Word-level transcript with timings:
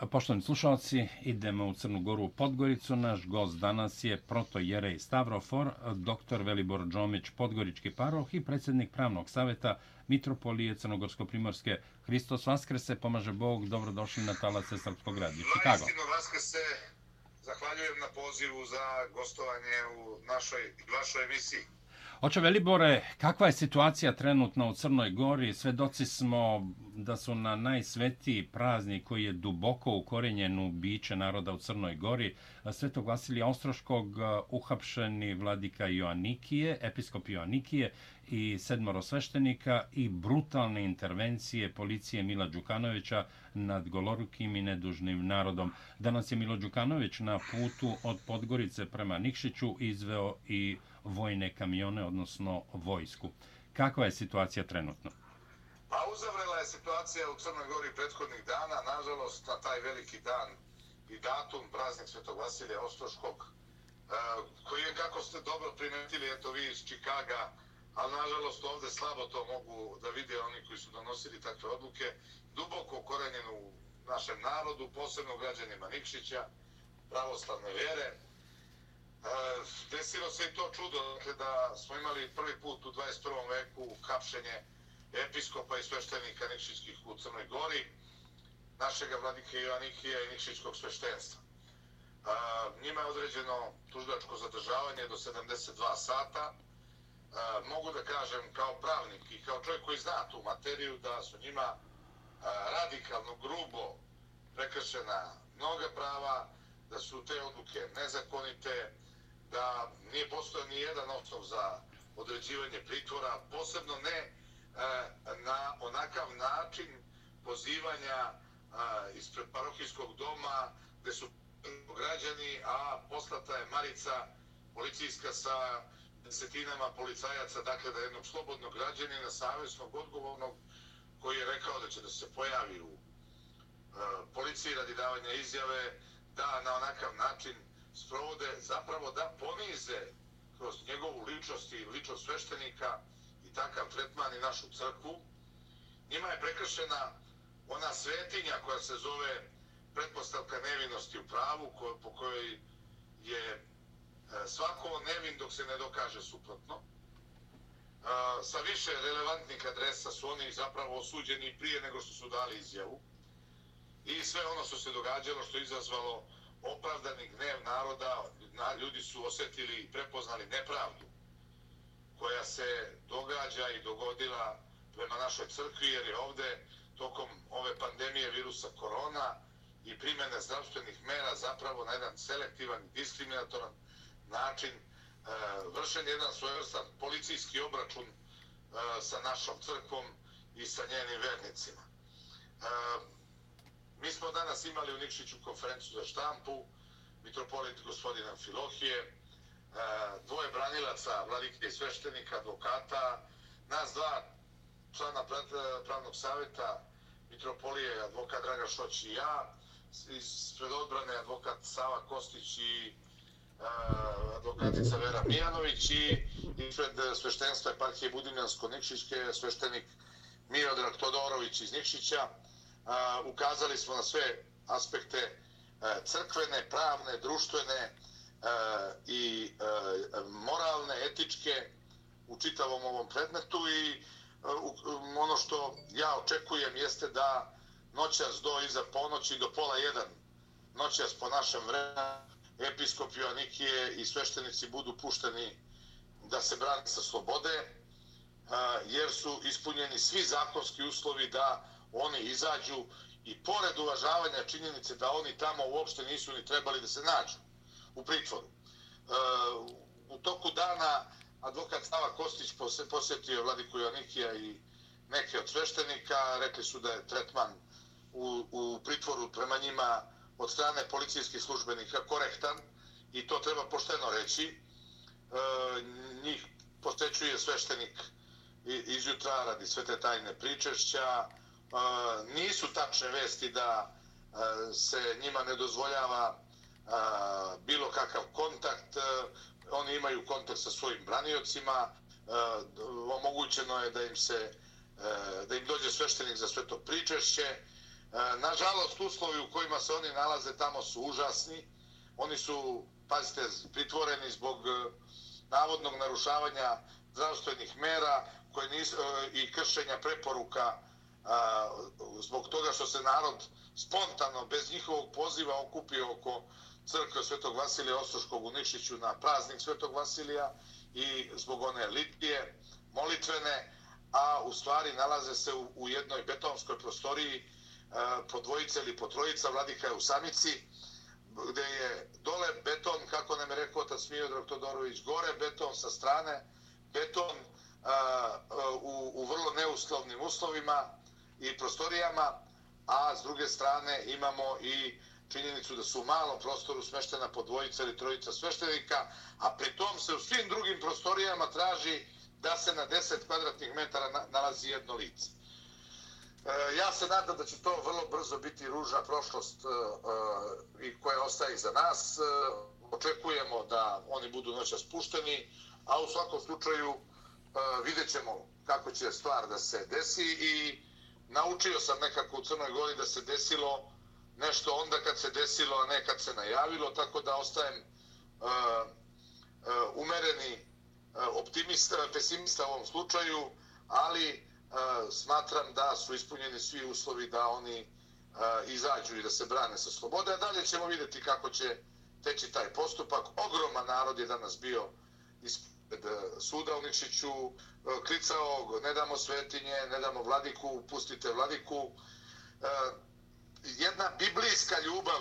Poštovani 0.00 0.42
slušalci, 0.42 1.08
idemo 1.22 1.66
u 1.66 1.74
Crnu 1.74 2.00
Goru 2.00 2.22
u 2.22 2.28
Podgoricu. 2.28 2.96
Naš 2.96 3.26
gost 3.26 3.58
danas 3.58 4.04
je 4.04 4.16
proto 4.18 4.58
Jerej 4.58 4.98
Stavrofor, 4.98 5.70
doktor 5.94 6.42
Velibor 6.42 6.86
Džomić, 6.86 7.30
Podgorički 7.30 7.90
paroh 7.90 8.34
i 8.34 8.44
predsjednik 8.44 8.90
pravnog 8.90 9.30
savjeta 9.30 9.78
Mitropolije 10.08 10.74
Crnogorsko-Primorske. 10.74 11.76
Hristos 12.06 12.46
Vaskrese, 12.46 12.94
pomaže 12.96 13.32
Bog, 13.32 13.68
dobrodošli 13.68 14.22
na 14.22 14.34
talace 14.34 14.78
Srpskog 14.78 15.18
radi. 15.18 15.42
Chicago. 15.42 15.84
Vajstino 15.84 16.02
Vaskrese, 16.10 16.64
zahvaljujem 17.42 17.98
na 18.00 18.06
pozivu 18.14 18.66
za 18.66 18.84
gostovanje 19.14 19.76
u 19.96 20.18
našoj 20.26 20.60
vašoj 20.98 21.24
emisiji. 21.24 21.75
Oče 22.20 22.40
Velibore, 22.40 23.02
kakva 23.18 23.46
je 23.46 23.52
situacija 23.52 24.12
trenutno 24.12 24.70
u 24.70 24.74
Crnoj 24.74 25.10
Gori? 25.10 25.52
Svedoci 25.52 26.06
smo 26.06 26.72
da 26.94 27.16
su 27.16 27.34
na 27.34 27.56
najsvetiji 27.56 28.46
praznik 28.46 29.04
koji 29.04 29.24
je 29.24 29.32
duboko 29.32 29.96
ukorenjen 29.96 30.58
u 30.58 30.70
biće 30.70 31.16
naroda 31.16 31.52
u 31.52 31.58
Crnoj 31.58 31.94
Gori, 31.94 32.34
svetog 32.72 33.06
Vasilija 33.06 33.46
Ostroškog, 33.46 34.16
uh, 34.16 34.22
uhapšeni 34.50 35.34
vladika 35.34 35.86
Joannikije, 35.86 36.78
episkop 36.80 37.28
Joannikije 37.28 37.92
i 38.28 38.58
sedmoro 38.58 39.02
sveštenika 39.02 39.84
i 39.92 40.08
brutalne 40.08 40.84
intervencije 40.84 41.72
policije 41.72 42.22
Mila 42.22 42.46
Đukanovića 42.46 43.26
nad 43.54 43.88
golorukim 43.88 44.56
i 44.56 44.62
nedužnim 44.62 45.26
narodom. 45.26 45.72
Danas 45.98 46.32
je 46.32 46.36
Milo 46.36 46.56
Đukanović 46.56 47.18
na 47.18 47.38
putu 47.38 47.96
od 48.02 48.18
Podgorice 48.26 48.86
prema 48.86 49.18
Nikšiću 49.18 49.76
izveo 49.78 50.34
i 50.48 50.78
vojne 51.04 51.54
kamione, 51.54 52.04
odnosno 52.04 52.62
vojsku. 52.72 53.30
Kakva 53.72 54.04
je 54.04 54.10
situacija 54.10 54.64
trenutno? 54.64 55.10
Pa 55.88 55.98
uzavrela 56.12 56.56
je 56.58 56.66
situacija 56.66 57.30
u 57.30 57.38
Crnoj 57.38 57.66
Gori 57.66 57.90
prethodnih 57.96 58.42
dana, 58.46 58.76
nažalost, 58.96 59.46
na 59.46 59.60
taj 59.60 59.80
veliki 59.80 60.20
dan 60.20 60.48
i 61.10 61.18
datum, 61.18 61.64
praznik 61.72 62.08
Svetog 62.08 62.38
Vasilija 62.38 62.80
Ostroškog, 62.80 63.36
eh, 63.46 64.12
koji 64.68 64.82
je, 64.82 64.94
kako 64.94 65.20
ste 65.22 65.40
dobro 65.40 65.72
primetili, 65.78 66.26
eto 66.34 66.52
vi 66.52 66.70
iz 66.70 66.84
Čikaga, 66.84 67.52
ali 67.96 68.12
nažalost 68.12 68.64
ovde 68.64 68.90
slabo 68.90 69.26
to 69.26 69.44
mogu 69.44 69.98
da 70.02 70.08
vide 70.10 70.40
oni 70.40 70.66
koji 70.66 70.78
su 70.78 70.90
donosili 70.90 71.40
takve 71.40 71.68
odluke, 71.70 72.06
duboko 72.54 72.96
ukorenjen 72.96 73.48
u 73.48 73.72
našem 74.06 74.40
narodu, 74.40 74.90
posebno 74.94 75.36
građanima 75.36 75.88
Nikšića, 75.88 76.48
pravoslavne 77.10 77.72
vjere, 77.72 78.08
E, 79.26 79.64
desilo 79.90 80.30
se 80.30 80.44
i 80.44 80.54
to 80.54 80.70
čudo 80.74 81.14
dakle, 81.14 81.34
da 81.34 81.76
smo 81.76 81.96
imali 81.96 82.34
prvi 82.34 82.60
put 82.60 82.86
u 82.86 82.92
21. 82.92 83.48
veku 83.48 83.96
kapšenje 84.06 84.62
episkopa 85.12 85.78
i 85.78 85.82
sveštenika 85.82 86.48
Nikšićkih 86.48 86.98
u 87.06 87.18
Crnoj 87.18 87.46
Gori, 87.46 87.86
našega 88.78 89.16
vladike 89.16 89.60
Joannikija 89.60 90.22
i 90.22 90.28
Nikšićkog 90.28 90.76
sveštenstva. 90.76 91.40
A, 92.24 92.32
e, 92.32 92.84
njima 92.84 93.00
je 93.00 93.06
određeno 93.06 93.72
tuždačko 93.92 94.36
zadržavanje 94.36 95.08
do 95.08 95.16
72 95.16 95.96
sata. 95.96 96.54
A, 97.36 97.60
mogu 97.68 97.92
da 97.92 98.04
kažem 98.04 98.52
kao 98.52 98.74
pravnik 98.80 99.30
i 99.30 99.44
kao 99.44 99.64
čovjek 99.64 99.84
koji 99.84 99.98
zna 99.98 100.28
tu 100.30 100.42
materiju 100.44 100.98
da 100.98 101.22
su 101.22 101.38
njima 101.38 101.62
a, 101.62 101.76
radikalno, 102.70 103.36
grubo 103.36 103.94
prekršena 104.56 105.32
mnoga 105.56 105.88
prava, 105.94 106.48
da 106.90 106.98
su 106.98 107.24
te 107.24 107.42
odluke 107.42 107.80
nezakonite, 107.96 108.92
da 109.50 109.90
nije 110.12 110.30
postojao 110.30 110.68
ni 110.68 110.76
jedan 110.76 111.10
osnov 111.10 111.42
za 111.42 111.80
određivanje 112.16 112.80
pritvora, 112.86 113.40
posebno 113.50 113.96
ne 113.96 114.18
e, 114.18 114.32
na 115.44 115.74
onakav 115.80 116.36
način 116.36 116.88
pozivanja 117.44 118.32
e, 118.32 119.18
ispred 119.18 119.46
parohijskog 119.52 120.16
doma 120.16 120.72
gde 121.02 121.12
su 121.12 121.28
građani, 121.96 122.60
a 122.64 123.00
poslata 123.10 123.56
je 123.56 123.66
Marica 123.66 124.26
policijska 124.74 125.32
sa 125.32 125.82
desetinama 126.26 126.92
policajaca, 126.96 127.62
dakle 127.62 127.92
da 127.92 127.98
jednog 128.00 128.26
slobodnog 128.26 128.74
građanina, 128.74 129.30
savjesnog, 129.30 129.94
odgovornog, 129.94 130.54
koji 131.20 131.38
je 131.38 131.44
rekao 131.44 131.80
da 131.80 131.88
će 131.88 132.02
da 132.02 132.08
se 132.08 132.34
pojavi 132.34 132.80
u 132.80 132.92
e, 132.92 132.98
policiji 134.34 134.74
radi 134.74 134.94
davanja 134.94 135.32
izjave, 135.32 136.00
da 136.36 136.60
na 136.62 136.76
onakav 136.76 137.14
način 137.14 137.56
sprovode 137.94 138.48
zapravo 138.60 139.12
da 139.12 139.36
ponize 139.40 140.00
kroz 140.58 140.74
njegovu 140.88 141.24
ličnost 141.24 141.72
i 141.72 141.84
ličnost 141.84 142.24
sveštenika 142.24 143.00
i 143.44 143.54
takav 143.54 143.88
tretman 143.94 144.36
i 144.36 144.40
našu 144.40 144.66
crkvu. 144.72 145.20
Njima 146.10 146.28
je 146.28 146.40
prekršena 146.40 147.12
ona 147.68 147.94
svetinja 147.94 148.56
koja 148.64 148.78
se 148.78 148.96
zove 148.96 149.50
pretpostavka 149.94 150.56
nevinosti 150.60 151.18
u 151.18 151.28
pravu 151.28 151.72
ko, 151.78 151.98
po 152.02 152.10
kojoj 152.10 152.60
je 153.22 153.66
E, 154.32 154.48
svako 154.48 155.00
nevin 155.06 155.38
dok 155.38 155.52
se 155.52 155.64
ne 155.64 155.76
dokaže 155.78 156.22
suprotno. 156.22 156.82
A, 158.04 158.42
sa 158.42 158.58
više 158.60 158.90
relevantnih 159.02 159.66
adresa 159.66 160.10
su 160.10 160.28
oni 160.28 160.52
zapravo 160.52 160.98
osuđeni 160.98 161.56
prije 161.58 161.80
nego 161.80 162.00
što 162.00 162.12
su 162.14 162.28
dali 162.28 162.58
izjavu. 162.58 163.00
I 164.04 164.24
sve 164.24 164.46
ono 164.46 164.64
što 164.64 164.76
se 164.76 164.92
događalo, 164.92 165.42
što 165.42 165.56
je 165.56 165.62
izazvalo 165.62 166.24
opravdani 166.62 167.28
gnev 167.28 167.64
naroda, 167.64 168.24
ljudi 168.80 169.00
su 169.00 169.26
osjetili 169.26 169.76
i 169.76 169.92
prepoznali 169.92 170.46
nepravdu 170.46 171.04
koja 172.18 172.44
se 172.44 172.98
događa 173.08 173.68
i 173.68 173.82
dogodila 173.82 174.58
prema 174.94 175.16
našoj 175.16 175.48
crkvi, 175.48 175.86
jer 175.86 176.06
je 176.06 176.16
ovde 176.16 176.66
tokom 176.98 177.28
ove 177.50 177.78
pandemije 177.78 178.30
virusa 178.30 178.68
korona 178.80 179.34
i 179.84 179.98
primjene 179.98 180.40
zdravstvenih 180.40 181.02
mera 181.02 181.34
zapravo 181.34 181.84
na 181.84 181.92
jedan 181.92 182.18
selektivan, 182.18 182.88
diskriminatoran 182.94 183.72
način 184.28 184.70
uh, 184.74 185.74
vršen 185.74 186.08
jedan 186.08 186.32
svojevrstan 186.32 186.86
policijski 187.00 187.60
obračun 187.60 188.04
e, 188.04 188.12
sa 189.00 189.20
našom 189.20 189.54
crkvom 189.60 190.06
i 190.54 190.66
sa 190.66 190.82
njenim 190.86 191.20
vernicima. 191.20 191.82
E, 191.82 192.66
mi 194.00 194.12
smo 194.12 194.32
danas 194.32 194.64
imali 194.64 194.94
u 194.94 194.98
Nikšiću 194.98 195.36
konferenciju 195.44 196.00
za 196.00 196.06
štampu, 196.06 196.64
mitropolit 197.24 197.82
gospodina 197.82 198.36
Filohije, 198.36 198.98
uh, 199.02 200.26
dvoje 200.26 200.50
branilaca, 200.52 201.24
vladike 201.28 201.66
i 201.66 201.70
sveštenika, 201.70 202.36
advokata, 202.36 203.28
nas 203.68 203.94
dva 203.94 204.22
člana 204.96 205.24
pravnog 205.86 206.16
savjeta, 206.16 206.84
mitropolije, 207.30 208.02
advokat 208.04 208.42
Draga 208.42 208.66
Šoć 208.66 209.04
i 209.04 209.12
ja, 209.12 209.54
ispred 210.10 210.72
odbrane 210.72 211.16
advokat 211.16 211.58
Sava 211.62 212.06
Kostić 212.08 212.58
i 212.58 212.94
uh, 212.94 213.06
advokatica 214.36 214.96
Vera 214.96 215.22
Mijanović 215.28 215.90
i 215.90 216.28
ispred 216.56 216.90
sveštenstva 217.20 217.72
eparhije 217.72 218.12
Budimljansko-Nikšićke 218.12 219.32
sveštenik 219.32 219.84
Miodrag 220.48 220.96
Todorović 220.96 221.60
iz 221.60 221.72
Nikšića. 221.72 222.28
Ukazali 223.24 223.76
smo 223.76 223.96
na 223.96 224.02
sve 224.02 224.44
aspekte 224.66 225.18
e, 225.18 225.30
crkvene, 226.04 226.68
pravne, 226.70 227.18
društvene 227.18 227.92
i 229.06 229.52
moralne, 230.28 230.94
etičke 231.04 231.70
u 232.28 232.38
čitavom 232.38 232.84
ovom 232.84 233.08
predmetu 233.08 233.58
i 233.68 234.04
ono 235.18 235.36
što 235.36 235.76
ja 235.90 236.16
očekujem 236.24 236.76
jeste 236.76 237.08
da 237.08 237.56
noćas 237.92 238.42
do 238.42 238.60
iza 238.60 238.82
ponoći 238.92 239.38
do 239.38 239.52
pola 239.52 239.76
jedan 239.76 240.08
noćas 240.74 241.14
po 241.14 241.28
našem 241.28 241.60
vremenu 241.66 242.35
episkop 242.58 243.16
Joannikije 243.16 243.96
i 243.96 244.04
sveštenici 244.06 244.68
budu 244.68 244.96
pušteni 244.96 245.56
da 246.24 246.40
se 246.40 246.56
brane 246.56 246.86
sa 246.86 247.02
slobode 247.02 247.76
jer 248.86 249.12
su 249.12 249.40
ispunjeni 249.44 249.98
svi 249.98 250.22
zakonski 250.22 250.82
uslovi 250.82 251.28
da 251.30 251.64
oni 251.92 252.18
izađu 252.20 252.84
i 253.24 253.42
pored 253.42 253.78
uvažavanja 253.78 254.44
činjenice 254.46 254.94
da 254.94 255.10
oni 255.10 255.38
tamo 255.38 255.62
uopšte 255.66 256.02
nisu 256.04 256.32
ni 256.32 256.44
trebali 256.44 256.80
da 256.80 256.86
se 256.86 257.00
nađu 257.00 257.38
u 257.94 258.04
pritvoru. 258.04 258.46
U 260.08 260.18
toku 260.18 260.50
dana 260.50 261.04
advokat 261.40 261.84
Sava 261.84 262.16
Kostić 262.16 262.52
posjetio 262.90 263.42
Vladiku 263.42 263.78
Joannikija 263.78 264.34
i 264.34 264.60
neke 265.08 265.38
od 265.38 265.48
sveštenika, 265.48 266.38
rekli 266.40 266.64
su 266.64 266.78
da 266.80 266.92
je 266.92 267.06
tretman 267.06 267.52
u, 268.12 268.46
u 268.50 268.80
pritvoru 268.84 269.32
prema 269.32 269.58
njima 269.58 270.02
od 270.38 270.50
strane 270.50 270.88
policijskih 270.88 271.42
službenika 271.42 272.06
korektan 272.06 272.56
i 273.12 273.26
to 273.26 273.38
treba 273.38 273.64
pošteno 273.68 274.10
reći. 274.10 274.44
E, 274.44 274.56
njih 276.22 276.46
posećuje 276.82 277.38
sveštenik 277.38 277.92
izjutra 278.66 279.44
radi 279.44 279.66
sve 279.66 279.84
te 279.84 280.00
tajne 280.00 280.38
pričešća, 280.38 280.98
e, 280.98 281.28
nisu 282.34 282.66
tačne 282.72 283.08
vesti 283.08 283.50
da 283.50 283.90
e, 283.90 284.36
se 284.74 285.16
njima 285.22 285.42
ne 285.44 285.56
dozvoljava 285.56 286.36
e, 286.36 286.90
bilo 287.66 287.90
kakav 287.90 288.22
kontakt. 288.32 288.96
Oni 289.70 289.96
imaju 289.96 290.26
kontakt 290.26 290.60
sa 290.60 290.70
svojim 290.70 291.04
braniocima. 291.06 291.88
Omogućeno 293.18 293.78
je 293.84 293.90
da 293.90 294.02
im 294.02 294.16
se 294.16 294.52
da 295.48 295.54
im 295.56 295.66
dođe 295.66 295.90
sveštenik 295.90 296.36
za 296.36 296.48
sve 296.48 296.66
to 296.66 296.78
pričešće. 296.78 297.56
E, 298.12 298.38
nažalost, 298.38 299.00
uslovi 299.00 299.40
u 299.40 299.50
kojima 299.52 299.80
se 299.80 299.92
oni 299.92 300.08
nalaze 300.08 300.56
tamo 300.56 300.82
su 300.82 301.00
užasni. 301.00 301.68
Oni 302.16 302.38
su, 302.38 302.84
pazite, 303.08 303.42
pritvoreni 303.72 304.30
zbog 304.30 304.66
e, 304.66 304.70
navodnog 305.48 305.92
narušavanja 305.98 306.78
zdravstvenih 307.12 307.76
mera 307.76 308.24
koje 308.52 308.70
nisu, 308.70 308.96
e, 308.96 309.30
i 309.32 309.52
kršenja 309.52 309.98
preporuka 310.02 310.78
zbog 312.20 312.48
toga 312.48 312.72
što 312.72 312.86
se 312.86 313.02
narod 313.02 313.44
spontano, 313.76 314.46
bez 314.46 314.70
njihovog 314.70 315.12
poziva, 315.12 315.60
okupio 315.60 316.12
oko 316.12 316.42
crkve 316.86 317.24
Svetog 317.24 317.56
Vasilija 317.56 317.96
Ostroškog 317.96 318.44
u 318.44 318.50
Nišiću 318.50 318.98
na 318.98 319.14
praznik 319.20 319.60
Svetog 319.60 319.94
Vasilija 319.94 320.54
i 320.94 321.30
zbog 321.36 321.62
one 321.62 321.86
litije 321.86 322.60
molitvene, 322.92 323.72
a 324.12 324.42
u 324.42 324.52
stvari 324.52 324.92
nalaze 324.92 325.34
se 325.34 325.54
u, 325.54 325.68
u 325.76 325.88
jednoj 325.88 326.22
betonskoj 326.22 326.78
prostoriji 326.78 327.44
E, 327.92 328.28
po 328.32 328.40
dvojice 328.40 328.80
ili 328.80 328.96
po 328.96 329.06
trojica, 329.06 329.50
vladika 329.50 329.86
je 329.86 329.92
u 329.92 330.00
samici, 330.00 330.62
gde 331.50 331.62
je 331.62 332.10
dole 332.22 332.48
beton, 332.64 333.00
kako 333.10 333.36
nam 333.36 333.50
je 333.50 333.56
rekao 333.56 333.82
otac 333.82 334.08
Miodrag 334.08 334.46
Todorović, 334.46 335.04
gore 335.04 335.32
beton 335.38 335.76
sa 335.76 335.90
strane, 335.90 336.46
beton 336.92 337.36
a, 337.84 338.38
u, 338.82 339.12
u 339.14 339.26
vrlo 339.26 339.52
neuslovnim 339.56 340.20
uslovima 340.20 340.88
i 341.40 341.56
prostorijama, 341.58 342.40
a 342.86 343.16
s 343.16 343.22
druge 343.22 343.48
strane 343.48 344.04
imamo 344.06 344.58
i 344.60 345.00
činjenicu 345.28 345.76
da 345.76 345.84
su 345.84 346.00
u 346.00 346.04
malom 346.04 346.40
prostoru 346.40 346.82
smeštena 346.82 347.28
po 347.28 347.42
dvojica 347.42 347.82
ili 347.82 347.96
trojica 347.96 348.32
sveštenika, 348.32 349.12
a 349.38 349.56
pri 349.58 349.76
tom 349.76 349.98
se 349.98 350.14
u 350.14 350.18
svim 350.18 350.48
drugim 350.48 350.80
prostorijama 350.80 351.50
traži 351.50 352.06
da 352.40 352.56
se 352.56 352.74
na 352.74 352.88
10 352.88 353.26
kvadratnih 353.26 353.74
metara 353.74 354.26
nalazi 354.30 354.68
jedno 354.68 354.94
lice. 354.94 355.30
E, 356.46 356.76
ja 356.76 356.92
se 356.92 357.06
nadam 357.06 357.36
da 357.36 357.44
će 357.44 357.56
to 357.62 357.82
vrlo 357.84 358.06
brzo 358.10 358.38
biti 358.38 358.66
ružna 358.66 359.02
prošlost 359.02 359.64
e, 359.64 359.68
e, 359.68 360.86
i 360.86 361.00
koja 361.00 361.22
ostaje 361.22 361.54
iza 361.54 361.70
nas. 361.72 362.18
Očekujemo 362.90 363.64
da 363.64 364.04
oni 364.08 364.30
budu 364.32 364.56
noća 364.56 364.78
spušteni, 364.78 365.50
a 365.86 366.00
u 366.00 366.06
svakom 366.06 366.40
slučaju 366.40 366.94
vidjet 367.84 368.10
ćemo 368.10 368.46
kako 368.66 368.90
će 368.90 369.12
stvar 369.12 369.48
da 369.48 369.58
se 369.58 369.86
desi 369.86 370.24
i 370.40 370.82
naučio 371.28 371.80
sam 371.80 371.98
nekako 372.00 372.36
u 372.36 372.44
Crnoj 372.44 372.70
Gori 372.70 372.96
da 372.96 373.06
se 373.06 373.20
desilo 373.20 373.90
nešto 374.36 374.72
onda 374.72 374.96
kad 375.04 375.18
se 375.18 375.30
desilo, 375.30 375.76
a 375.76 375.86
ne 375.86 376.04
kad 376.04 376.20
se 376.20 376.34
najavilo, 376.34 376.90
tako 376.90 377.20
da 377.20 377.36
ostajem 377.36 377.74
uh, 377.80 378.46
uh, 378.46 378.92
umereni 379.94 380.52
uh, 380.54 381.36
optimista, 381.36 381.96
pesimista 382.12 382.66
u 382.66 382.70
ovom 382.70 382.86
slučaju, 382.86 383.50
ali 383.88 384.25
smatram 385.10 385.74
da 385.74 385.96
su 385.96 386.14
ispunjeni 386.14 386.60
svi 386.60 386.84
uslovi 386.84 387.30
da 387.30 387.48
oni 387.48 387.80
uh, 387.80 388.72
izađu 388.72 389.16
i 389.16 389.22
da 389.22 389.30
se 389.30 389.46
brane 389.46 389.78
sa 389.78 389.90
slobode, 389.90 390.32
a 390.32 390.36
dalje 390.36 390.66
ćemo 390.66 390.86
vidjeti 390.86 391.20
kako 391.20 391.50
će 391.50 391.76
teći 392.24 392.52
taj 392.52 392.72
postupak. 392.72 393.26
Ogroman 393.36 393.86
narod 393.86 394.18
je 394.18 394.26
danas 394.26 394.60
bio 394.60 394.88
ispred 395.42 396.04
e, 396.04 396.40
suda 396.40 396.76
u 396.76 396.82
Ničiću, 396.82 397.28
e, 397.28 398.04
klicao, 398.06 398.80
ne 398.82 398.94
damo 398.94 399.16
svetinje, 399.16 399.74
ne 399.90 399.98
damo 400.00 400.22
vladiku, 400.22 400.82
pustite 400.90 401.32
vladiku 401.32 401.90
jedna 403.62 404.10
biblijska 404.18 404.80
ljubav 404.80 405.20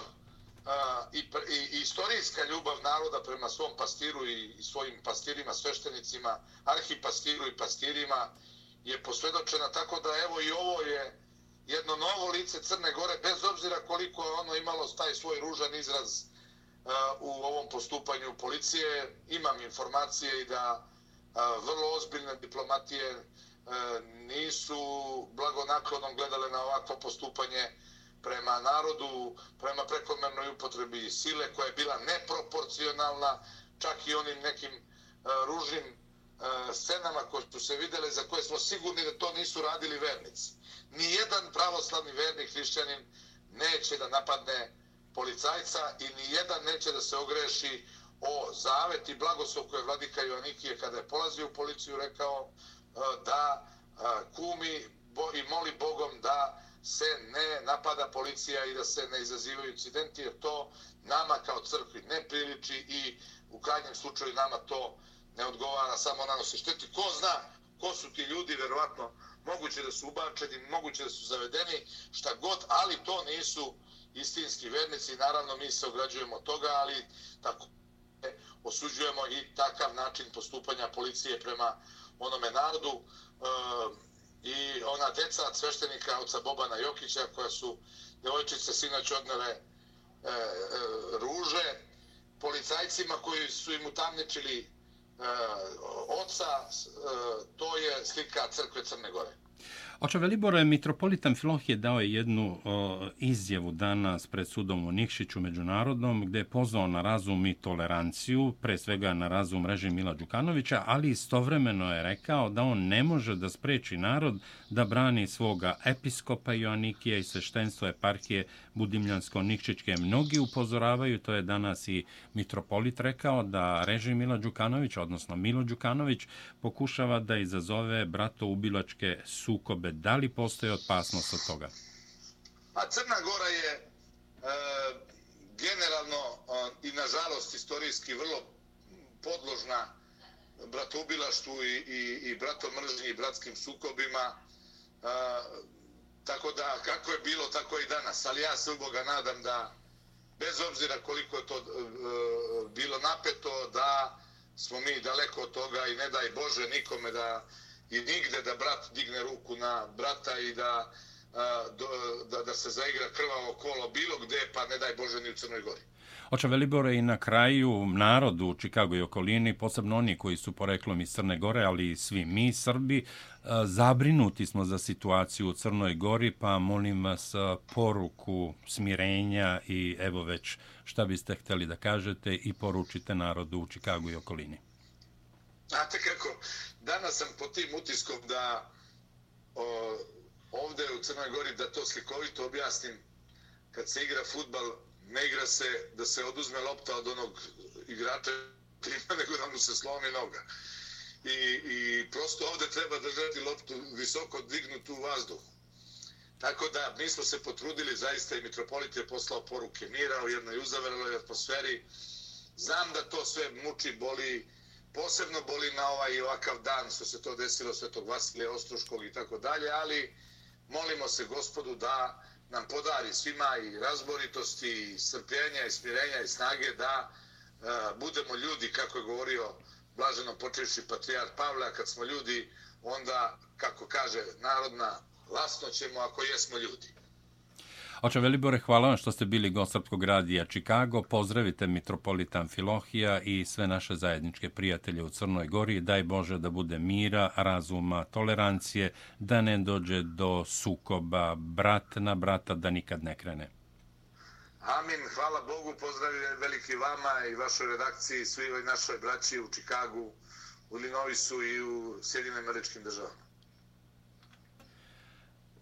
i, 1.13 1.19
i, 1.49 1.77
i 1.77 1.81
istorijska 1.81 2.43
ljubav 2.45 2.77
naroda 2.83 3.23
prema 3.23 3.49
svom 3.49 3.71
pastiru 3.77 4.25
i, 4.25 4.55
i 4.59 4.63
svojim 4.63 5.03
pastirima, 5.03 5.53
sveštenicima, 5.53 6.39
arhipastiru 6.65 7.47
i 7.47 7.57
pastirima 7.57 8.29
je 8.85 9.03
posvedočena 9.03 9.71
tako 9.71 9.99
da 9.99 10.09
evo 10.25 10.41
i 10.41 10.51
ovo 10.51 10.81
je 10.81 11.19
jedno 11.67 11.95
novo 11.95 12.31
lice 12.31 12.63
Crne 12.63 12.91
Gore, 12.91 13.17
bez 13.23 13.43
obzira 13.43 13.75
koliko 13.87 14.23
je 14.23 14.31
ono 14.31 14.55
imalo 14.55 14.87
taj 14.87 15.13
svoj 15.13 15.39
ružan 15.39 15.75
izraz 15.75 16.21
uh, 16.21 16.91
u 17.19 17.29
ovom 17.29 17.69
postupanju 17.69 18.37
policije. 18.37 19.15
Imam 19.27 19.61
informacije 19.61 20.41
i 20.41 20.45
da 20.45 20.85
uh, 21.35 21.65
vrlo 21.65 21.91
ozbiljne 21.97 22.35
diplomatije 22.35 23.15
uh, 23.15 23.23
nisu 24.03 24.77
blagonaklonom 25.31 26.15
gledale 26.15 26.49
na 26.49 26.63
ovakvo 26.63 26.99
postupanje 26.99 27.71
prema 28.21 28.59
narodu, 28.59 29.35
prema 29.61 29.85
prekomernoj 29.85 30.49
upotrebi 30.49 31.11
sile 31.11 31.53
koja 31.53 31.65
je 31.65 31.73
bila 31.73 31.97
neproporcionalna, 31.97 33.39
čak 33.79 34.07
i 34.07 34.15
onim 34.15 34.39
nekim 34.39 34.71
uh, 34.73 35.31
ružnim 35.45 36.04
E, 36.41 36.73
scenama 36.73 37.19
koje 37.19 37.43
su 37.51 37.59
se 37.59 37.75
videle, 37.75 38.11
za 38.11 38.23
koje 38.23 38.43
smo 38.43 38.59
sigurni 38.59 39.03
da 39.03 39.17
to 39.17 39.33
nisu 39.33 39.61
radili 39.61 39.99
vernici. 39.99 40.51
Nijedan 40.91 41.53
pravoslavni 41.53 42.11
vernik 42.11 42.53
hrišćanin 42.53 43.05
neće 43.51 43.97
da 43.97 44.09
napadne 44.09 44.71
policajca 45.13 45.95
i 45.99 46.07
nijedan 46.21 46.63
neće 46.63 46.91
da 46.91 47.01
se 47.01 47.15
ogreši 47.17 47.85
o 48.21 48.53
zavet 48.53 49.09
i 49.09 49.15
blagoslov 49.15 49.65
koje 49.65 49.83
vladika 49.83 50.21
Joannikije 50.21 50.77
kada 50.79 50.97
je 50.97 51.07
polazio 51.07 51.45
u 51.45 51.53
policiju 51.53 51.97
rekao 51.97 52.49
e, 52.49 52.99
da 53.25 53.67
e, 53.67 54.01
kumi 54.35 54.75
i 55.33 55.43
moli 55.49 55.71
Bogom 55.79 56.21
da 56.21 56.61
se 56.83 57.05
ne 57.31 57.61
napada 57.61 58.11
policija 58.13 58.65
i 58.65 58.73
da 58.73 58.83
se 58.83 59.07
ne 59.11 59.21
izazivaju 59.21 59.71
incidenti, 59.71 60.21
jer 60.21 60.39
to 60.39 60.71
nama 61.03 61.35
kao 61.45 61.65
crkvi 61.65 62.01
ne 62.01 62.27
priliči 62.27 62.75
i 62.75 63.19
u 63.51 63.59
krajnjem 63.59 63.95
slučaju 63.95 64.33
nama 64.33 64.57
to 64.57 64.97
ne 65.37 65.45
odgovara, 65.45 65.97
samo 65.97 66.25
nanosi 66.25 66.57
šteti. 66.57 66.93
Ko 66.93 67.03
zna 67.19 67.55
ko 67.79 67.95
su 67.95 68.13
ti 68.13 68.21
ljudi, 68.21 68.55
verovatno 68.55 69.11
moguće 69.45 69.83
da 69.83 69.91
su 69.91 70.07
ubačeni, 70.07 70.67
moguće 70.69 71.03
da 71.03 71.09
su 71.09 71.25
zavedeni, 71.25 71.87
šta 72.11 72.33
god, 72.33 72.65
ali 72.67 73.03
to 73.05 73.23
nisu 73.23 73.73
istinski 74.13 74.69
vernici. 74.69 75.15
Naravno, 75.15 75.57
mi 75.57 75.71
se 75.71 75.87
ograđujemo 75.87 76.39
toga, 76.39 76.67
ali 76.67 77.05
tako 77.41 77.65
e, 78.23 78.37
osuđujemo 78.63 79.27
i 79.27 79.55
takav 79.55 79.95
način 79.95 80.25
postupanja 80.33 80.87
policije 80.87 81.39
prema 81.39 81.77
onome 82.19 82.51
narodu. 82.51 82.89
E, 82.91 84.05
i 84.43 84.83
ona 84.83 85.09
deca 85.09 85.53
sveštenika 85.53 86.19
oca 86.19 86.39
Bobana 86.41 86.77
Jokića 86.77 87.27
koja 87.35 87.49
su 87.49 87.77
devojčice 88.23 88.73
sinoć 88.73 89.11
odnele 89.11 89.49
e, 89.49 89.57
e, 90.23 90.39
ruže 91.19 91.81
policajcima 92.39 93.13
koji 93.13 93.49
su 93.51 93.73
im 93.73 93.85
utamničili 93.85 94.74
E, 95.19 95.27
oca, 96.07 96.69
e, 96.69 97.45
to 97.57 97.77
je 97.77 98.05
slika 98.05 98.47
crkve 98.47 98.83
Crne 98.83 99.11
Gore. 99.11 99.44
Oče 99.99 100.19
Velibore, 100.19 100.63
mitropolitan 100.63 101.35
dao 101.77 101.99
je 101.99 102.13
jednu 102.13 102.57
o, 102.63 103.07
izjavu 103.19 103.71
danas 103.71 104.27
pred 104.27 104.47
sudom 104.47 104.85
u 104.85 104.91
Nikšiću 104.91 105.39
međunarodnom, 105.39 106.25
gde 106.25 106.39
je 106.39 106.43
pozvao 106.43 106.87
na 106.87 107.01
razum 107.01 107.45
i 107.45 107.53
toleranciju, 107.53 108.53
pre 108.61 108.77
svega 108.77 109.13
na 109.13 109.27
razum 109.27 109.65
režim 109.65 109.95
Mila 109.95 110.13
Đukanovića, 110.13 110.83
ali 110.85 111.09
istovremeno 111.09 111.93
je 111.93 112.03
rekao 112.03 112.49
da 112.49 112.63
on 112.63 112.87
ne 112.87 113.03
može 113.03 113.35
da 113.35 113.49
spreči 113.49 113.97
narod 113.97 114.39
da 114.69 114.85
brani 114.85 115.27
svoga 115.27 115.75
episkopa 115.85 116.53
Joannikija 116.53 117.17
i 117.17 117.23
sveštenstvo 117.23 117.87
eparhije 117.87 118.45
Budimljansko-Nikšićke. 118.75 120.01
Mnogi 120.01 120.39
upozoravaju, 120.39 121.19
to 121.19 121.33
je 121.33 121.41
danas 121.41 121.87
i 121.87 122.03
mitropolit 122.33 122.99
rekao, 122.99 123.43
da 123.43 123.83
režim 123.83 124.17
Mila 124.17 124.37
Đukanović, 124.37 124.97
odnosno 124.97 125.35
Milo 125.35 125.63
Đukanović, 125.63 126.27
pokušava 126.61 127.19
da 127.19 127.37
izazove 127.37 128.05
brato-ubilačke 128.05 129.17
sukobe. 129.25 129.84
Da 129.91 130.15
li 130.15 130.29
postoje 130.29 130.73
opasnost 130.73 131.33
od 131.33 131.39
toga? 131.47 131.69
Pa 132.73 132.89
Crna 132.89 133.21
Gora 133.21 133.47
je 133.47 133.71
e, 133.71 133.81
generalno 135.57 136.21
e, 136.37 136.87
i 136.87 136.91
nažalost 136.91 137.53
istorijski 137.53 138.13
vrlo 138.13 138.43
podložna 139.23 139.87
bratoubilaštvu 140.71 141.63
i, 141.63 141.75
i, 141.77 142.29
i 142.29 142.35
bratomržnji 142.35 143.07
i 143.09 143.13
bratskim 143.13 143.55
sukobima. 143.55 144.35
E, 145.03 145.65
Tako 146.25 146.51
da, 146.51 146.77
kako 146.85 147.11
je 147.11 147.19
bilo, 147.19 147.47
tako 147.47 147.79
i 147.79 147.85
danas. 147.85 148.25
Ali 148.25 148.41
ja 148.41 148.57
se 148.57 148.71
u 148.71 148.77
Boga 148.77 149.03
nadam 149.03 149.43
da, 149.43 149.73
bez 150.39 150.59
obzira 150.69 150.95
koliko 151.05 151.37
je 151.37 151.47
to 151.47 151.57
e, 151.57 151.63
bilo 152.69 152.99
napeto, 152.99 153.69
da 153.73 154.19
smo 154.57 154.79
mi 154.79 155.01
daleko 155.01 155.41
od 155.41 155.51
toga 155.51 155.87
i 155.87 155.95
ne 155.95 156.09
daj 156.09 156.29
Bože 156.29 156.69
nikome 156.69 157.11
da 157.11 157.45
i 157.91 157.97
nigde 157.97 158.41
da 158.45 158.55
brat 158.55 158.91
digne 158.95 159.23
ruku 159.23 159.55
na 159.55 159.87
brata 159.97 160.39
i 160.39 160.55
da, 160.55 160.91
da, 162.31 162.43
da 162.43 162.53
se 162.53 162.69
zaigra 162.69 163.07
krvavo 163.15 163.53
kolo 163.53 163.89
bilo 163.89 164.17
gde, 164.25 164.39
pa 164.53 164.67
ne 164.67 164.77
daj 164.77 164.95
Bože 164.95 165.21
ni 165.21 165.29
u 165.29 165.35
Crnoj 165.35 165.61
Gori. 165.61 165.81
Oče 166.31 166.47
Velibore 166.47 166.95
i 166.95 167.01
na 167.01 167.17
kraju 167.17 167.85
narodu 167.85 168.45
u 168.45 168.53
Čikagu 168.53 168.95
i 168.95 169.01
okolini, 169.01 169.57
posebno 169.57 169.97
oni 169.97 170.17
koji 170.17 170.37
su 170.37 170.51
poreklom 170.51 171.01
iz 171.01 171.11
Crne 171.11 171.37
Gore, 171.37 171.63
ali 171.63 171.91
i 171.91 171.95
svi 171.95 172.25
mi 172.25 172.53
Srbi, 172.53 173.05
zabrinuti 173.65 174.45
smo 174.45 174.65
za 174.65 174.77
situaciju 174.77 175.49
u 175.49 175.53
Crnoj 175.53 175.95
Gori, 175.95 176.31
pa 176.31 176.59
molim 176.59 177.05
vas 177.05 177.33
poruku 177.73 178.53
smirenja 178.67 179.59
i 179.67 179.97
evo 179.99 180.23
već 180.23 180.57
šta 180.83 181.05
biste 181.05 181.35
hteli 181.35 181.65
da 181.65 181.75
kažete 181.75 182.35
i 182.35 182.53
poručite 182.53 183.15
narodu 183.15 183.59
u 183.59 183.67
Čikagu 183.67 184.09
i 184.09 184.15
okolini. 184.15 184.57
Znate 185.69 185.97
kako, 185.99 186.29
danas 186.85 187.17
sam 187.17 187.27
po 187.39 187.47
tim 187.47 187.75
utiskom 187.75 188.27
da 188.27 188.71
o, 189.55 189.97
ovde 190.51 190.85
u 190.93 191.03
Crnoj 191.03 191.29
Gori, 191.29 191.55
da 191.55 191.71
to 191.71 191.85
slikovito 191.85 192.45
objasnim, 192.45 192.97
kad 193.71 193.89
se 193.89 194.03
igra 194.03 194.23
futbal, 194.31 194.75
ne 195.07 195.27
igra 195.27 195.47
se 195.47 195.89
da 195.93 196.05
se 196.05 196.23
oduzme 196.23 196.59
lopta 196.59 196.97
od 196.97 197.07
onog 197.07 197.41
igrača 197.87 198.31
nego 199.19 199.37
da 199.37 199.47
mu 199.51 199.57
se 199.59 199.75
slomi 199.75 200.11
noga. 200.11 200.43
I, 201.23 201.61
I 201.75 202.11
prosto 202.11 202.47
ovde 202.47 202.69
treba 202.69 202.99
držati 202.99 203.39
loptu 203.39 203.73
visoko 203.93 204.41
dignutu 204.41 204.93
u 204.93 205.01
vazduhu. 205.01 205.43
Tako 206.39 206.69
da 206.69 206.95
mi 206.97 207.09
smo 207.09 207.23
se 207.23 207.43
potrudili 207.43 207.95
zaista 207.95 208.35
i 208.35 208.41
mitropolit 208.41 208.95
je 208.95 209.07
poslao 209.07 209.45
poruke 209.45 209.87
mira 209.87 210.23
u 210.23 210.29
jednoj 210.29 210.57
uzavrloj 210.57 211.15
atmosferi. 211.15 211.85
Znam 212.57 212.93
da 212.93 213.09
to 213.09 213.25
sve 213.25 213.51
muči, 213.63 213.91
boli, 213.91 214.47
posebno 214.95 215.41
boli 215.41 215.71
na 215.73 215.89
ovaj 215.89 216.13
i 216.13 216.21
ovakav 216.21 216.61
dan 216.61 216.91
što 216.91 217.05
se 217.05 217.21
to 217.21 217.35
desilo 217.35 217.73
Svetog 217.73 218.07
Vasilija 218.07 218.51
Ostroškog 218.51 219.05
i 219.05 219.13
tako 219.13 219.37
dalje, 219.37 219.69
ali 219.71 220.15
molimo 220.69 221.07
se 221.07 221.25
gospodu 221.25 221.75
da 221.75 222.23
nam 222.49 222.67
podari 222.67 223.13
svima 223.13 223.57
i 223.57 223.79
razboritosti, 223.79 224.93
i 224.93 224.99
strpljenja, 224.99 225.65
i 225.65 225.71
smirenja, 225.71 226.21
i 226.21 226.27
snage 226.27 226.73
da 226.73 227.09
uh, 227.09 227.99
budemo 227.99 228.35
ljudi, 228.35 228.71
kako 228.71 228.97
je 228.97 229.03
govorio 229.03 229.53
blaženo 229.95 230.37
počeši 230.37 230.87
patrijar 230.87 231.27
Pavla, 231.37 231.71
kad 231.73 231.89
smo 231.89 232.03
ljudi, 232.03 232.53
onda, 232.83 233.37
kako 233.57 233.87
kaže 233.87 234.23
narodna, 234.39 234.99
lasno 235.29 235.69
ćemo 235.69 235.99
ako 235.99 236.23
jesmo 236.23 236.57
ljudi. 236.57 236.93
Oče 238.05 238.19
Velibore, 238.19 238.59
hvala 238.59 238.87
vam 238.87 238.97
što 238.97 239.11
ste 239.11 239.25
bili 239.25 239.49
gost 239.49 239.71
Srpskog 239.71 240.03
radija 240.03 240.45
Čikago. 240.45 241.01
Pozdravite 241.01 241.67
Mitropolitan 241.67 242.47
Filohija 242.47 243.21
i 243.21 243.45
sve 243.45 243.67
naše 243.67 243.95
zajedničke 243.95 244.49
prijatelje 244.49 245.03
u 245.03 245.09
Crnoj 245.09 245.47
Gori. 245.47 245.81
Daj 245.81 246.03
Bože 246.03 246.37
da 246.37 246.49
bude 246.49 246.79
mira, 246.79 247.31
razuma, 247.35 248.03
tolerancije, 248.03 248.93
da 249.19 249.41
ne 249.41 249.57
dođe 249.57 250.03
do 250.03 250.45
sukoba 250.45 251.35
brat 251.35 251.95
na 251.95 252.15
brata, 252.15 252.55
da 252.55 252.69
nikad 252.69 253.03
ne 253.03 253.15
krene. 253.15 253.49
Amin, 254.61 255.01
hvala 255.15 255.41
Bogu, 255.47 255.73
pozdravim 255.79 256.21
veliki 256.41 256.75
vama 256.75 257.25
i 257.31 257.35
vašoj 257.35 257.67
redakciji, 257.67 258.25
svi 258.25 258.49
ovoj 258.49 258.63
našoj 258.63 258.97
braći 259.01 259.39
u 259.39 259.47
Čikagu, 259.53 260.11
u 260.69 260.75
Linovisu 260.75 261.43
i 261.43 261.61
u 261.61 261.99
Sjedinim 262.01 262.39
američkim 262.39 262.83
državama. 262.83 263.23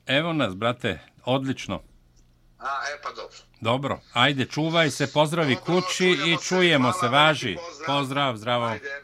Evo 0.08 0.34
nas, 0.34 0.56
brate, 0.56 1.00
odlično. 1.26 1.93
A, 2.64 2.82
e 2.94 3.02
pa 3.04 3.10
dobro. 3.10 3.38
Dobro, 3.62 4.00
ajde, 4.14 4.46
čuvaj 4.46 4.92
se, 4.92 5.14
pozdravi 5.14 5.56
dobro, 5.56 5.82
kući 5.82 6.08
i 6.08 6.38
čujemo 6.48 6.94
se, 6.94 7.08
važi. 7.08 7.56
Pozdrav, 7.56 7.98
pozdrav 7.98 8.38
zdravo. 8.38 8.66
Ajde. 8.66 9.02